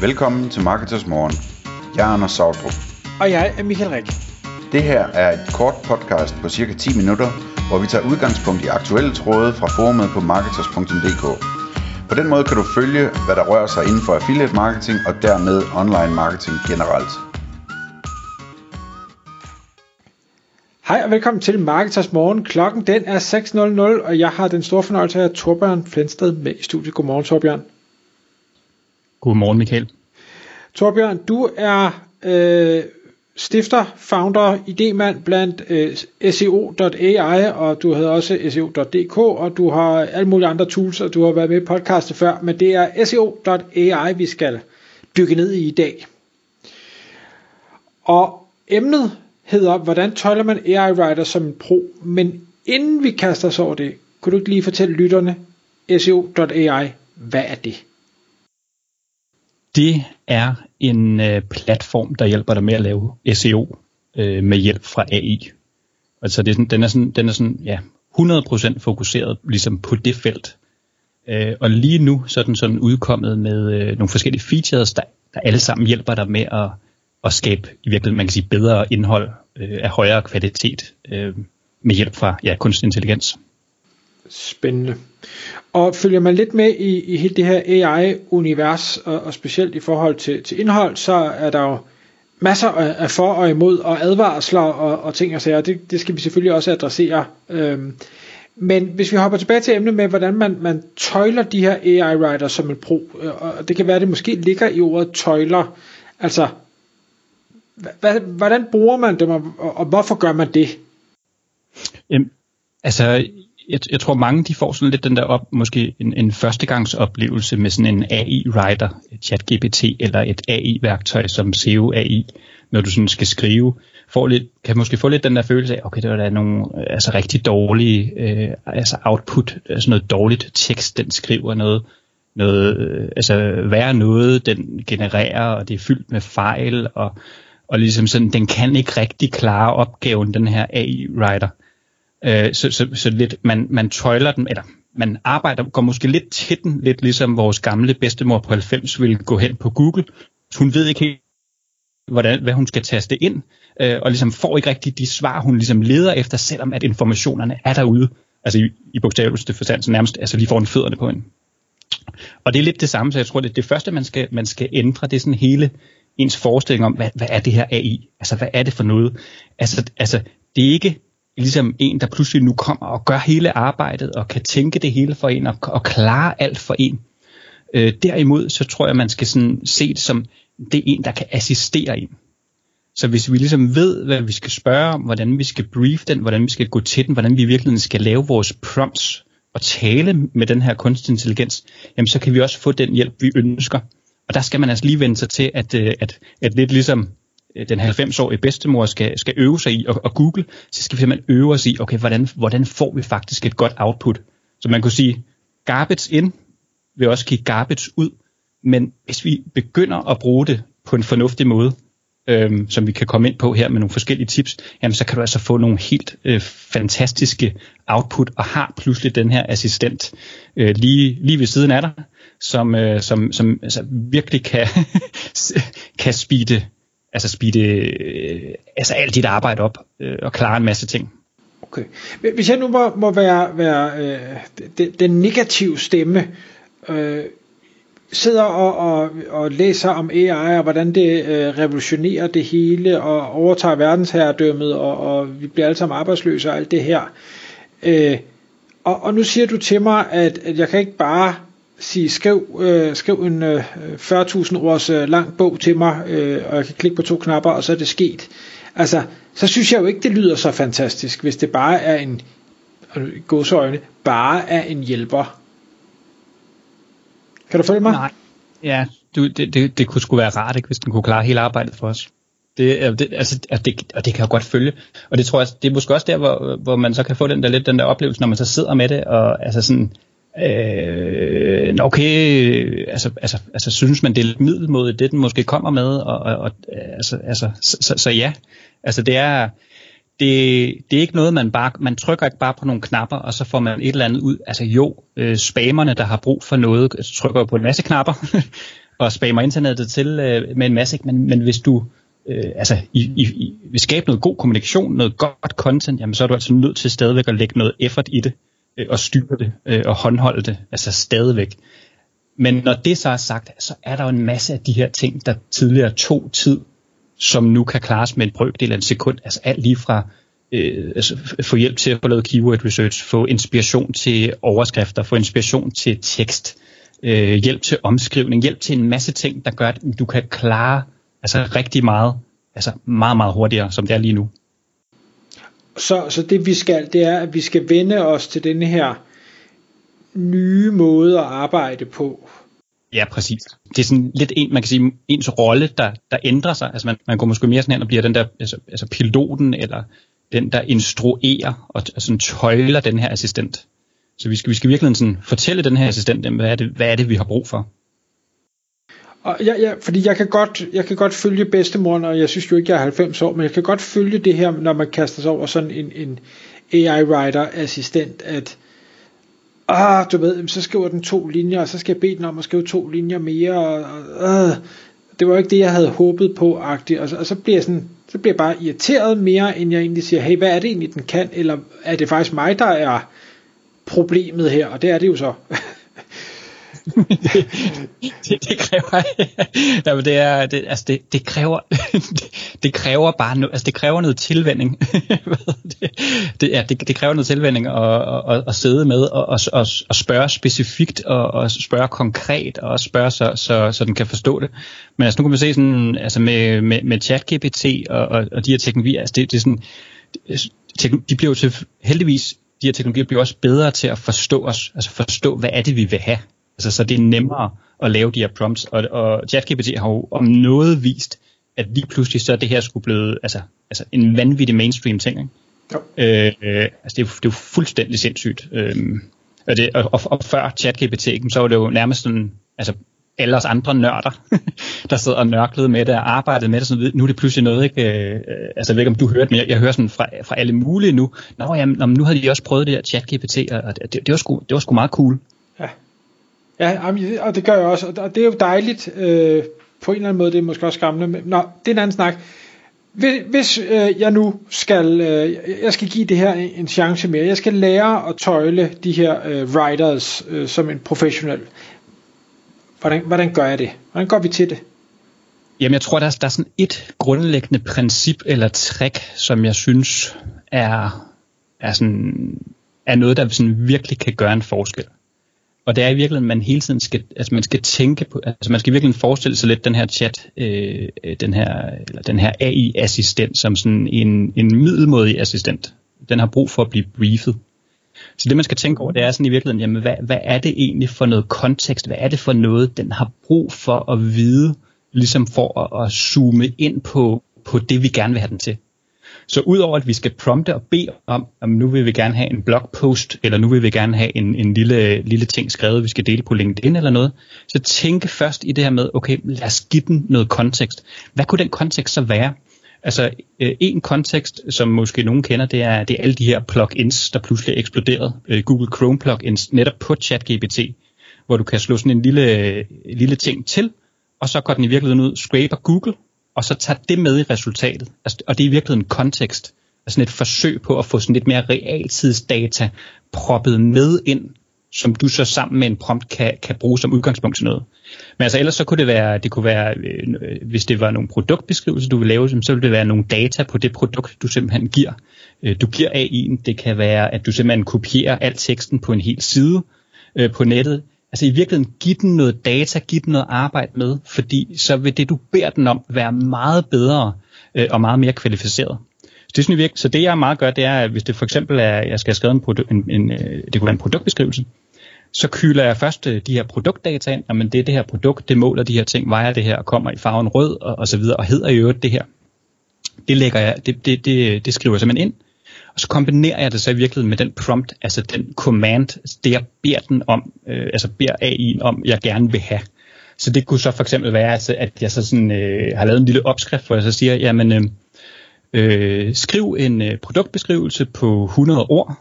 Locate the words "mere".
347.46-347.62, 373.18-373.58, 379.18-379.58, 457.08-457.26, 531.26-531.44, 557.98-558.12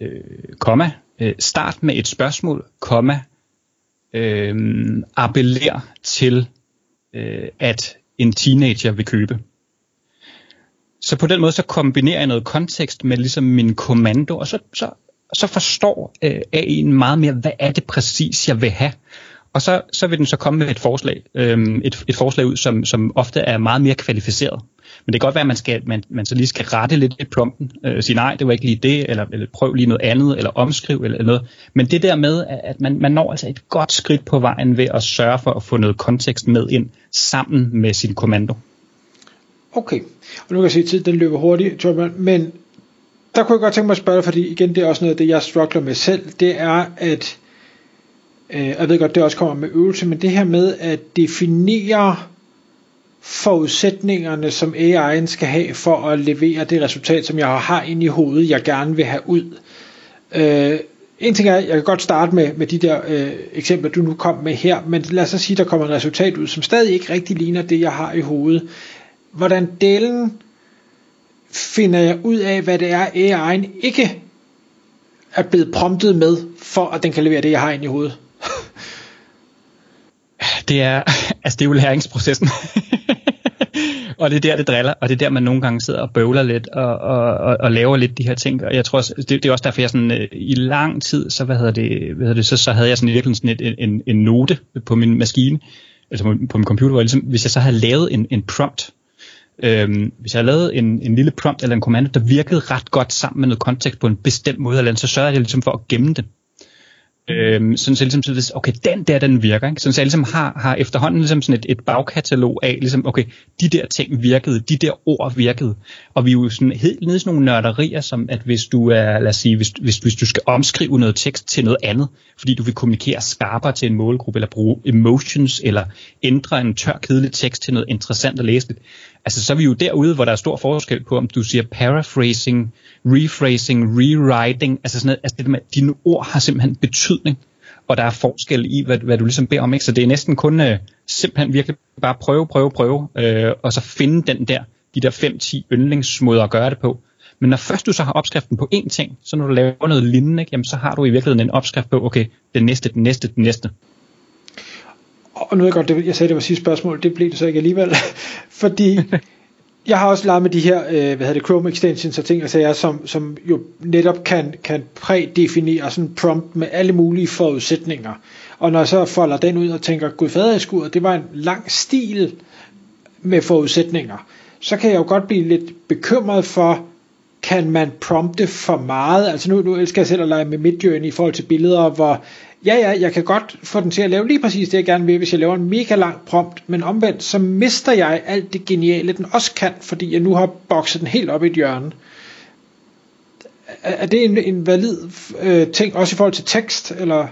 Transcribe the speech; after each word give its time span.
øh, 0.00 0.20
komma, 0.58 0.90
øh, 1.20 1.34
start 1.38 1.82
med 1.82 1.96
et 1.96 2.06
spørgsmål, 2.06 2.64
komma, 2.80 3.20
øh, 4.14 4.56
appeller 5.16 5.80
til, 6.02 6.48
øh, 7.14 7.48
at 7.58 7.96
en 8.18 8.32
teenager 8.32 8.92
vil 8.92 9.04
købe. 9.04 9.38
Så 11.02 11.16
på 11.16 11.26
den 11.26 11.40
måde 11.40 11.52
så 11.52 11.62
kombinerer 11.62 12.18
jeg 12.18 12.26
noget 12.26 12.44
kontekst 12.44 13.04
med 13.04 13.16
ligesom 13.16 13.44
min 13.44 13.74
kommando, 13.74 14.38
og 14.38 14.46
så, 14.46 14.58
så, 14.74 14.90
så 15.34 15.46
forstår 15.46 16.14
øh, 16.22 16.40
AI'en 16.56 16.86
meget 16.86 17.18
mere, 17.18 17.32
hvad 17.32 17.52
er 17.58 17.72
det 17.72 17.84
præcis, 17.84 18.48
jeg 18.48 18.60
vil 18.60 18.70
have. 18.70 18.92
Og 19.54 19.62
så, 19.62 19.80
så 19.92 20.06
vil 20.06 20.18
den 20.18 20.26
så 20.26 20.36
komme 20.36 20.58
med 20.58 20.70
et 20.70 20.78
forslag, 20.78 21.22
øh, 21.34 21.80
et, 21.84 22.04
et 22.08 22.16
forslag 22.16 22.46
ud, 22.46 22.56
som, 22.56 22.84
som 22.84 23.12
ofte 23.16 23.40
er 23.40 23.58
meget 23.58 23.82
mere 23.82 23.94
kvalificeret. 23.94 24.62
Men 25.06 25.12
det 25.12 25.20
kan 25.20 25.26
godt 25.26 25.34
være, 25.34 25.42
at 25.42 25.46
man, 25.46 25.56
skal, 25.56 25.82
man, 25.86 26.04
man 26.08 26.26
så 26.26 26.34
lige 26.34 26.46
skal 26.46 26.64
rette 26.64 26.96
lidt 26.96 27.14
i 27.18 27.24
prompten, 27.24 27.70
øh, 27.84 28.02
sige 28.02 28.16
nej, 28.16 28.34
det 28.34 28.46
var 28.46 28.52
ikke 28.52 28.64
lige 28.64 28.76
det, 28.76 29.10
eller, 29.10 29.26
eller 29.32 29.46
prøv 29.52 29.74
lige 29.74 29.86
noget 29.86 30.02
andet, 30.02 30.36
eller 30.36 30.50
omskriv 30.50 31.02
eller 31.04 31.22
noget. 31.22 31.42
Men 31.74 31.86
det 31.86 32.02
der 32.02 32.16
med, 32.16 32.44
at 32.64 32.80
man, 32.80 32.98
man 32.98 33.12
når 33.12 33.30
altså 33.30 33.48
et 33.48 33.68
godt 33.68 33.92
skridt 33.92 34.24
på 34.24 34.38
vejen 34.38 34.76
ved 34.76 34.88
at 34.94 35.02
sørge 35.02 35.38
for 35.38 35.52
at 35.52 35.62
få 35.62 35.76
noget 35.76 35.96
kontekst 35.96 36.48
med 36.48 36.68
ind 36.70 36.90
sammen 37.12 37.80
med 37.80 37.94
sin 37.94 38.14
kommando. 38.14 38.54
Okay, 39.74 40.00
og 40.38 40.50
nu 40.50 40.56
kan 40.56 40.62
jeg 40.62 40.72
se, 40.72 40.80
at 40.80 40.86
tiden 40.86 41.04
den 41.04 41.14
løber 41.14 41.38
hurtigt, 41.38 41.78
Torben, 41.78 42.12
men 42.16 42.52
der 43.34 43.42
kunne 43.44 43.54
jeg 43.54 43.60
godt 43.60 43.74
tænke 43.74 43.86
mig 43.86 43.94
at 43.94 43.98
spørge, 43.98 44.22
fordi 44.22 44.48
igen, 44.48 44.74
det 44.74 44.82
er 44.82 44.86
også 44.86 45.04
noget 45.04 45.14
af 45.14 45.16
det, 45.16 45.28
jeg 45.28 45.42
struggler 45.42 45.82
med 45.82 45.94
selv, 45.94 46.30
det 46.40 46.60
er, 46.60 46.84
at 46.96 47.38
øh, 48.50 48.66
jeg 48.66 48.88
ved 48.88 48.98
godt, 48.98 49.14
det 49.14 49.22
også 49.22 49.36
kommer 49.36 49.54
med 49.54 49.68
øvelse, 49.72 50.06
men 50.06 50.22
det 50.22 50.30
her 50.30 50.44
med 50.44 50.76
at 50.78 51.16
definere 51.16 52.16
forudsætningerne, 53.20 54.50
som 54.50 54.74
AI'en 54.74 55.26
skal 55.26 55.48
have 55.48 55.74
for 55.74 55.96
at 55.96 56.18
levere 56.18 56.64
det 56.64 56.82
resultat, 56.82 57.26
som 57.26 57.38
jeg 57.38 57.58
har 57.58 57.82
inde 57.82 58.04
i 58.04 58.08
hovedet, 58.08 58.50
jeg 58.50 58.62
gerne 58.62 58.96
vil 58.96 59.04
have 59.04 59.22
ud. 59.26 59.58
Øh, 60.34 60.78
en 61.20 61.34
ting 61.34 61.48
er, 61.48 61.54
jeg 61.54 61.68
kan 61.68 61.82
godt 61.82 62.02
starte 62.02 62.34
med, 62.34 62.54
med 62.54 62.66
de 62.66 62.78
der 62.78 63.00
øh, 63.08 63.32
eksempler, 63.52 63.90
du 63.90 64.02
nu 64.02 64.14
kom 64.14 64.44
med 64.44 64.54
her, 64.54 64.82
men 64.86 65.02
lad 65.02 65.22
os 65.22 65.30
så 65.30 65.38
sige, 65.38 65.56
der 65.56 65.64
kommer 65.64 65.86
et 65.86 65.92
resultat 65.92 66.36
ud, 66.36 66.46
som 66.46 66.62
stadig 66.62 66.92
ikke 66.92 67.12
rigtig 67.12 67.36
ligner 67.36 67.62
det, 67.62 67.80
jeg 67.80 67.92
har 67.92 68.12
i 68.12 68.20
hovedet. 68.20 68.68
Hvordan 69.32 69.70
delen 69.80 70.42
finder 71.50 71.98
jeg 71.98 72.18
ud 72.24 72.36
af, 72.36 72.62
hvad 72.62 72.78
det 72.78 72.90
er, 72.90 73.06
AI'en 73.06 73.68
ikke 73.80 74.22
er 75.34 75.42
blevet 75.42 75.72
promptet 75.72 76.16
med, 76.16 76.36
for 76.58 76.86
at 76.86 77.02
den 77.02 77.12
kan 77.12 77.24
levere 77.24 77.40
det, 77.40 77.50
jeg 77.50 77.60
har 77.60 77.70
ind 77.70 77.84
i 77.84 77.86
hovedet? 77.86 78.18
det 80.68 80.82
er, 80.82 81.02
altså 81.44 81.56
det 81.56 81.60
er 81.60 81.68
jo 81.68 81.72
læringsprocessen. 81.72 82.48
og 84.18 84.30
det 84.30 84.36
er 84.36 84.40
der, 84.40 84.56
det 84.56 84.66
driller, 84.66 84.94
og 85.00 85.08
det 85.08 85.14
er 85.14 85.18
der, 85.18 85.30
man 85.30 85.42
nogle 85.42 85.60
gange 85.60 85.80
sidder 85.80 86.00
og 86.00 86.10
bøvler 86.14 86.42
lidt 86.42 86.68
og, 86.68 86.98
og, 86.98 87.34
og, 87.34 87.56
og 87.60 87.72
laver 87.72 87.96
lidt 87.96 88.18
de 88.18 88.26
her 88.26 88.34
ting. 88.34 88.64
Og 88.64 88.74
jeg 88.74 88.84
tror 88.84 88.98
også, 88.98 89.14
det, 89.16 89.28
det 89.28 89.44
er 89.44 89.52
også 89.52 89.62
derfor, 89.62 89.80
jeg 89.80 89.90
sådan, 89.90 90.10
øh, 90.10 90.28
i 90.32 90.54
lang 90.54 91.02
tid, 91.02 91.30
så, 91.30 91.44
hvad 91.44 91.56
hedder 91.56 91.72
det, 91.72 92.14
hvad 92.14 92.26
hedder 92.26 92.34
det 92.34 92.46
så, 92.46 92.56
så 92.56 92.72
havde 92.72 92.88
jeg 92.88 92.98
sådan 92.98 93.08
i 93.08 93.12
virkeligheden 93.12 93.56
sådan 93.56 93.66
et, 93.66 93.74
en, 93.78 94.02
en 94.06 94.16
note 94.16 94.58
på 94.86 94.94
min 94.94 95.18
maskine, 95.18 95.60
altså 96.10 96.24
på, 96.24 96.34
på 96.50 96.58
min 96.58 96.64
computer, 96.64 96.90
hvor 96.90 97.00
jeg 97.00 97.04
ligesom, 97.04 97.20
hvis 97.20 97.44
jeg 97.44 97.50
så 97.50 97.60
havde 97.60 97.78
lavet 97.78 98.14
en, 98.14 98.26
en 98.30 98.42
prompt, 98.42 98.90
Øhm, 99.58 100.12
hvis 100.18 100.34
jeg 100.34 100.38
havde 100.38 100.46
lavet 100.46 100.78
en, 100.78 101.02
en 101.02 101.14
lille 101.14 101.30
prompt 101.30 101.62
eller 101.62 101.74
en 101.74 101.80
kommando, 101.80 102.10
der 102.14 102.20
virkede 102.20 102.60
ret 102.60 102.90
godt 102.90 103.12
sammen 103.12 103.40
med 103.40 103.48
noget 103.48 103.58
kontekst 103.58 104.00
på 104.00 104.06
en 104.06 104.16
bestemt 104.16 104.58
måde, 104.58 104.78
eller 104.78 104.90
andet, 104.90 105.00
så 105.00 105.06
sørger 105.06 105.30
jeg 105.30 105.40
ligesom 105.40 105.62
for 105.62 105.70
at 105.70 105.88
gemme 105.88 106.14
det. 106.14 106.24
Øhm, 107.30 107.76
sådan 107.76 107.96
så 107.96 108.04
ligesom, 108.04 108.22
så, 108.22 108.52
okay, 108.54 108.72
den 108.84 109.02
der, 109.02 109.18
den 109.18 109.42
virker. 109.42 109.68
Ikke? 109.68 109.80
Sådan 109.80 109.92
så 109.92 110.00
jeg 110.00 110.06
ligesom 110.06 110.24
har, 110.24 110.52
har 110.56 110.74
efterhånden 110.74 111.20
ligesom 111.20 111.42
sådan 111.42 111.58
et, 111.58 111.66
et 111.68 111.80
bagkatalog 111.80 112.60
af, 112.62 112.78
ligesom, 112.80 113.06
okay, 113.06 113.24
de 113.60 113.68
der 113.68 113.86
ting 113.86 114.22
virkede, 114.22 114.60
de 114.60 114.76
der 114.76 115.08
ord 115.08 115.34
virkede. 115.36 115.74
Og 116.14 116.24
vi 116.24 116.30
er 116.30 116.32
jo 116.32 116.48
sådan 116.48 116.72
helt 116.72 117.00
nede 117.02 117.16
i 117.16 117.18
sådan 117.18 117.34
nogle 117.34 117.44
nørderier, 117.44 118.00
som 118.00 118.26
at 118.28 118.40
hvis 118.44 118.66
du 118.66 118.90
er, 118.90 119.18
lad 119.18 119.28
os 119.28 119.36
sige, 119.36 119.56
hvis, 119.56 119.68
hvis, 119.68 119.98
hvis 119.98 120.14
du 120.14 120.26
skal 120.26 120.42
omskrive 120.46 120.98
noget 120.98 121.16
tekst 121.16 121.48
til 121.48 121.64
noget 121.64 121.76
andet, 121.82 122.08
fordi 122.38 122.54
du 122.54 122.62
vil 122.62 122.74
kommunikere 122.74 123.20
skarpere 123.20 123.72
til 123.72 123.86
en 123.86 123.94
målgruppe, 123.94 124.38
eller 124.38 124.48
bruge 124.50 124.76
emotions, 124.84 125.60
eller 125.64 125.84
ændre 126.22 126.60
en 126.60 126.74
tør, 126.74 126.98
kedelig 127.02 127.32
tekst 127.32 127.62
til 127.62 127.74
noget 127.74 127.86
interessant 127.88 128.38
at 128.38 128.44
læse 128.44 128.68
lidt, 128.68 128.78
altså 129.24 129.44
så 129.44 129.52
er 129.52 129.56
vi 129.56 129.64
jo 129.64 129.72
derude, 129.72 130.14
hvor 130.14 130.24
der 130.24 130.32
er 130.32 130.36
stor 130.36 130.56
forskel 130.56 131.04
på, 131.04 131.16
om 131.16 131.28
du 131.28 131.42
siger 131.42 131.62
paraphrasing, 131.70 132.74
rephrasing, 133.04 133.98
rewriting, 133.98 134.80
altså 134.84 135.00
sådan 135.00 135.06
noget, 135.06 135.20
altså 135.22 135.34
det 135.38 135.46
med, 135.46 135.58
dine 135.74 135.94
ord 136.04 136.26
har 136.26 136.40
simpelthen 136.40 136.76
betydning, 136.76 137.38
og 137.88 137.96
der 137.96 138.02
er 138.02 138.10
forskel 138.10 138.66
i, 138.68 138.84
hvad, 138.84 138.98
hvad 138.98 139.18
du 139.18 139.24
ligesom 139.24 139.46
beder 139.46 139.62
om, 139.62 139.74
ikke? 139.74 139.84
så 139.84 139.92
det 139.92 140.04
er 140.04 140.08
næsten 140.08 140.36
kun 140.36 140.60
øh, 140.60 140.78
simpelthen 141.06 141.52
virkelig 141.52 141.76
bare 142.02 142.14
prøve, 142.20 142.46
prøve, 142.46 142.70
prøve, 142.70 143.08
øh, 143.18 143.52
og 143.62 143.72
så 143.72 143.80
finde 143.80 144.32
den 144.32 144.44
der, 144.44 144.64
de 144.94 145.00
der 145.00 145.10
5-10 145.10 145.62
yndlingsmåder 145.72 146.44
at 146.44 146.50
gøre 146.50 146.70
det 146.70 146.78
på. 146.78 147.00
Men 147.40 147.50
når 147.50 147.56
først 147.56 147.86
du 147.86 147.92
så 147.92 148.02
har 148.02 148.12
opskriften 148.12 148.56
på 148.56 148.68
én 148.74 148.88
ting, 148.88 149.18
så 149.24 149.36
når 149.36 149.46
du 149.46 149.52
laver 149.52 149.88
noget 149.88 150.02
lignende, 150.02 150.46
jamen, 150.52 150.64
så 150.64 150.76
har 150.76 150.94
du 150.94 151.04
i 151.04 151.10
virkeligheden 151.10 151.48
en 151.48 151.50
opskrift 151.50 151.90
på, 151.90 152.04
okay, 152.06 152.26
den 152.54 152.64
næste, 152.64 152.88
den 152.88 153.02
næste, 153.02 153.28
den 153.28 153.42
næste. 153.42 153.70
Og 155.34 155.58
nu 155.58 155.64
er 155.64 155.66
jeg 155.66 155.72
godt, 155.72 155.88
det, 155.88 156.06
jeg 156.06 156.16
sagde, 156.16 156.28
det 156.28 156.34
var 156.34 156.40
sidste 156.40 156.62
spørgsmål, 156.62 157.02
det 157.02 157.14
blev 157.14 157.30
det 157.30 157.38
så 157.38 157.46
ikke 157.46 157.56
alligevel, 157.56 157.96
fordi 158.62 159.00
jeg 159.86 159.98
har 159.98 160.08
også 160.08 160.26
lavet 160.26 160.42
med 160.42 160.50
de 160.50 160.60
her, 160.60 160.82
øh, 160.88 160.92
hvad 160.92 161.26
hedder 161.26 161.32
det, 161.32 161.44
Chrome 161.44 161.68
extensions 161.70 162.18
og 162.18 162.24
ting 162.24 162.42
og 162.42 162.50
sager, 162.50 162.72
som, 162.72 163.06
som 163.06 163.36
jo 163.44 163.60
netop 163.80 164.24
kan, 164.24 164.54
kan 164.64 164.84
prædefinere 164.94 165.90
sådan 165.90 166.14
prompt 166.14 166.56
med 166.56 166.68
alle 166.72 166.92
mulige 166.92 167.26
forudsætninger. 167.26 168.12
Og 168.58 168.72
når 168.72 168.78
jeg 168.78 168.88
så 168.88 169.04
folder 169.04 169.36
den 169.36 169.56
ud 169.56 169.68
og 169.68 169.82
tænker, 169.82 170.10
gud 170.10 170.28
fader 170.28 170.56
i 170.56 170.58
skuret, 170.58 170.94
det 170.94 171.02
var 171.02 171.14
en 171.14 171.22
lang 171.32 171.70
stil 171.70 172.34
med 173.22 173.42
forudsætninger, 173.42 174.26
så 174.60 174.76
kan 174.76 174.90
jeg 174.90 174.98
jo 174.98 175.04
godt 175.08 175.28
blive 175.28 175.48
lidt 175.48 175.88
bekymret 175.88 176.44
for, 176.44 176.84
kan 177.42 177.70
man 177.70 177.90
prompte 178.00 178.46
for 178.46 178.76
meget? 178.76 179.28
Altså 179.28 179.50
nu, 179.50 179.62
nu 179.62 179.74
elsker 179.74 180.02
jeg 180.02 180.06
selv 180.06 180.22
at 180.22 180.28
lege 180.28 180.44
med 180.44 180.58
Midjourney 180.58 181.06
i 181.06 181.10
forhold 181.10 181.34
til 181.34 181.42
billeder, 181.42 181.88
hvor 181.88 182.22
ja, 182.66 182.74
ja, 182.74 183.00
jeg 183.00 183.12
kan 183.12 183.24
godt 183.24 183.56
få 183.62 183.80
den 183.80 183.90
til 183.90 184.02
at 184.02 184.10
lave 184.10 184.28
lige 184.28 184.40
præcis 184.40 184.68
det, 184.68 184.78
jeg 184.78 184.84
gerne 184.84 185.06
vil, 185.06 185.18
hvis 185.18 185.32
jeg 185.32 185.40
laver 185.40 185.54
en 185.54 185.70
mega 185.70 185.94
lang 185.94 186.20
prompt, 186.26 186.62
men 186.66 186.82
omvendt, 186.82 187.22
så 187.22 187.38
mister 187.38 187.92
jeg 187.92 188.22
alt 188.26 188.52
det 188.52 188.64
geniale, 188.64 189.12
den 189.12 189.26
også 189.32 189.54
kan, 189.54 189.72
fordi 189.80 190.12
jeg 190.12 190.20
nu 190.20 190.34
har 190.34 190.46
bokset 190.46 191.00
den 191.00 191.08
helt 191.08 191.30
op 191.30 191.44
i 191.44 191.46
et 191.46 191.52
hjørne. 191.52 191.92
Er 193.82 194.06
det 194.06 194.24
en, 194.24 194.38
en 194.38 194.66
valid 194.66 194.98
øh, 195.40 195.66
ting, 195.66 195.96
også 195.96 196.14
i 196.14 196.16
forhold 196.16 196.32
til 196.32 196.44
tekst, 196.44 196.92
eller... 196.98 197.26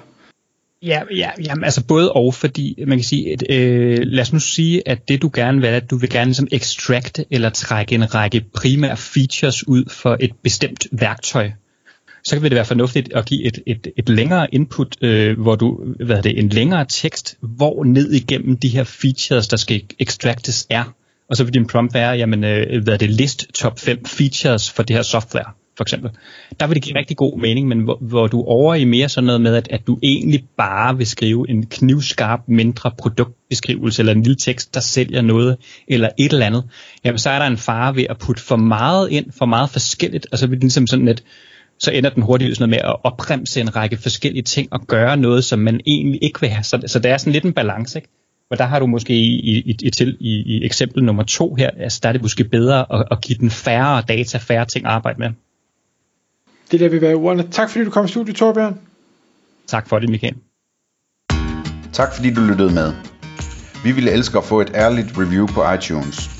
Ja, 0.82 1.02
ja, 1.16 1.30
jamen, 1.44 1.64
altså 1.64 1.84
både 1.84 2.12
og, 2.12 2.34
fordi 2.34 2.84
man 2.86 2.98
kan 2.98 3.04
sige, 3.04 3.32
at, 3.32 3.42
øh, 3.50 3.98
lad 4.02 4.22
os 4.22 4.32
nu 4.32 4.38
sige, 4.38 4.88
at 4.88 5.08
det 5.08 5.22
du 5.22 5.30
gerne 5.34 5.60
vil, 5.60 5.66
at 5.66 5.90
du 5.90 5.96
vil 5.96 6.10
gerne 6.10 6.26
ligesom 6.26 6.48
extract 6.52 7.20
eller 7.30 7.50
trække 7.50 7.94
en 7.94 8.14
række 8.14 8.44
primære 8.54 8.96
features 8.96 9.68
ud 9.68 9.84
for 9.90 10.16
et 10.20 10.30
bestemt 10.42 10.86
værktøj 10.92 11.50
så 12.24 12.36
kan 12.36 12.42
det 12.42 12.54
være 12.54 12.64
fornuftigt 12.64 13.12
at 13.12 13.26
give 13.26 13.44
et, 13.44 13.58
et, 13.66 13.88
et 13.96 14.08
længere 14.08 14.54
input, 14.54 14.96
øh, 15.00 15.40
hvor 15.40 15.56
du, 15.56 15.94
hvad 16.04 16.16
er 16.16 16.22
det, 16.22 16.38
en 16.38 16.48
længere 16.48 16.86
tekst, 16.88 17.38
hvor 17.40 17.84
ned 17.84 18.12
igennem 18.12 18.56
de 18.56 18.68
her 18.68 18.84
features, 18.84 19.48
der 19.48 19.56
skal 19.56 19.82
extractes 19.98 20.66
er. 20.70 20.94
Og 21.30 21.36
så 21.36 21.44
vil 21.44 21.54
din 21.54 21.66
prompt 21.66 21.94
være, 21.94 22.10
jamen, 22.10 22.44
øh, 22.44 22.82
hvad 22.82 22.94
er 22.94 22.98
det, 22.98 23.10
list 23.10 23.46
top 23.54 23.78
5 23.78 24.04
features 24.04 24.70
for 24.70 24.82
det 24.82 24.96
her 24.96 25.02
software, 25.02 25.52
for 25.76 25.84
eksempel. 25.84 26.10
Der 26.60 26.66
vil 26.66 26.74
det 26.74 26.82
give 26.82 26.98
rigtig 26.98 27.16
god 27.16 27.38
mening, 27.38 27.68
men 27.68 27.80
hvor, 27.80 27.98
hvor 28.00 28.26
du 28.26 28.42
over 28.42 28.74
i 28.74 28.84
mere 28.84 29.08
sådan 29.08 29.26
noget 29.26 29.40
med, 29.40 29.54
at, 29.54 29.68
at 29.70 29.86
du 29.86 29.98
egentlig 30.02 30.44
bare 30.56 30.96
vil 30.96 31.06
skrive 31.06 31.50
en 31.50 31.66
knivskarp 31.66 32.40
mindre 32.48 32.90
produktbeskrivelse, 32.98 34.02
eller 34.02 34.12
en 34.12 34.22
lille 34.22 34.36
tekst, 34.36 34.74
der 34.74 34.80
sælger 34.80 35.22
noget, 35.22 35.56
eller 35.88 36.08
et 36.18 36.32
eller 36.32 36.46
andet, 36.46 36.64
jamen 37.04 37.18
så 37.18 37.30
er 37.30 37.38
der 37.38 37.46
en 37.46 37.58
fare 37.58 37.96
ved 37.96 38.04
at 38.10 38.18
putte 38.18 38.42
for 38.42 38.56
meget 38.56 39.10
ind, 39.10 39.26
for 39.38 39.46
meget 39.46 39.70
forskelligt, 39.70 40.26
og 40.32 40.38
så 40.38 40.46
vil 40.46 40.56
det 40.56 40.62
ligesom 40.62 40.86
sådan 40.86 41.08
et, 41.08 41.22
så 41.80 41.90
ender 41.90 42.10
den 42.10 42.22
hurtigt 42.22 42.56
sådan 42.56 42.70
noget 42.70 42.82
med 42.84 42.90
at 42.90 42.96
opremse 43.04 43.60
en 43.60 43.76
række 43.76 43.96
forskellige 43.96 44.42
ting 44.42 44.72
og 44.72 44.80
gøre 44.86 45.16
noget, 45.16 45.44
som 45.44 45.58
man 45.58 45.80
egentlig 45.86 46.22
ikke 46.22 46.40
vil 46.40 46.50
have. 46.50 46.64
Så, 46.64 46.82
så 46.86 46.98
det 46.98 47.10
er 47.10 47.16
sådan 47.16 47.32
lidt 47.32 47.44
en 47.44 47.52
balance, 47.52 47.98
ikke? 47.98 48.08
Og 48.50 48.58
der 48.58 48.64
har 48.64 48.78
du 48.78 48.86
måske 48.86 49.12
i, 49.14 49.40
i, 49.40 49.76
i, 49.82 49.90
til, 49.90 50.16
i, 50.20 50.30
i 50.30 50.64
eksempel 50.64 51.04
nummer 51.04 51.22
to 51.22 51.54
her, 51.54 51.70
altså 51.76 52.00
der 52.02 52.08
er 52.08 52.12
det 52.12 52.22
måske 52.22 52.44
bedre 52.44 52.86
at, 52.92 53.06
at 53.10 53.20
give 53.20 53.38
den 53.38 53.50
færre 53.50 54.02
data, 54.08 54.38
færre 54.38 54.64
ting 54.64 54.86
at 54.86 54.92
arbejde 54.92 55.18
med. 55.18 55.30
Det 56.70 56.80
der 56.80 56.88
vil 56.88 57.00
være 57.00 57.14
ordene. 57.14 57.48
Tak 57.50 57.70
fordi 57.70 57.84
du 57.84 57.90
kom 57.90 58.04
i 58.04 58.08
studiet, 58.08 58.36
Torbjørn. 58.36 58.80
Tak 59.66 59.88
for 59.88 59.98
det, 59.98 60.08
Michael. 60.08 60.34
Tak 61.92 62.14
fordi 62.14 62.34
du 62.34 62.40
lyttede 62.40 62.74
med. 62.74 62.92
Vi 63.84 63.92
ville 63.92 64.10
elske 64.10 64.38
at 64.38 64.44
få 64.44 64.60
et 64.60 64.70
ærligt 64.74 65.18
review 65.18 65.46
på 65.46 65.72
iTunes. 65.72 66.39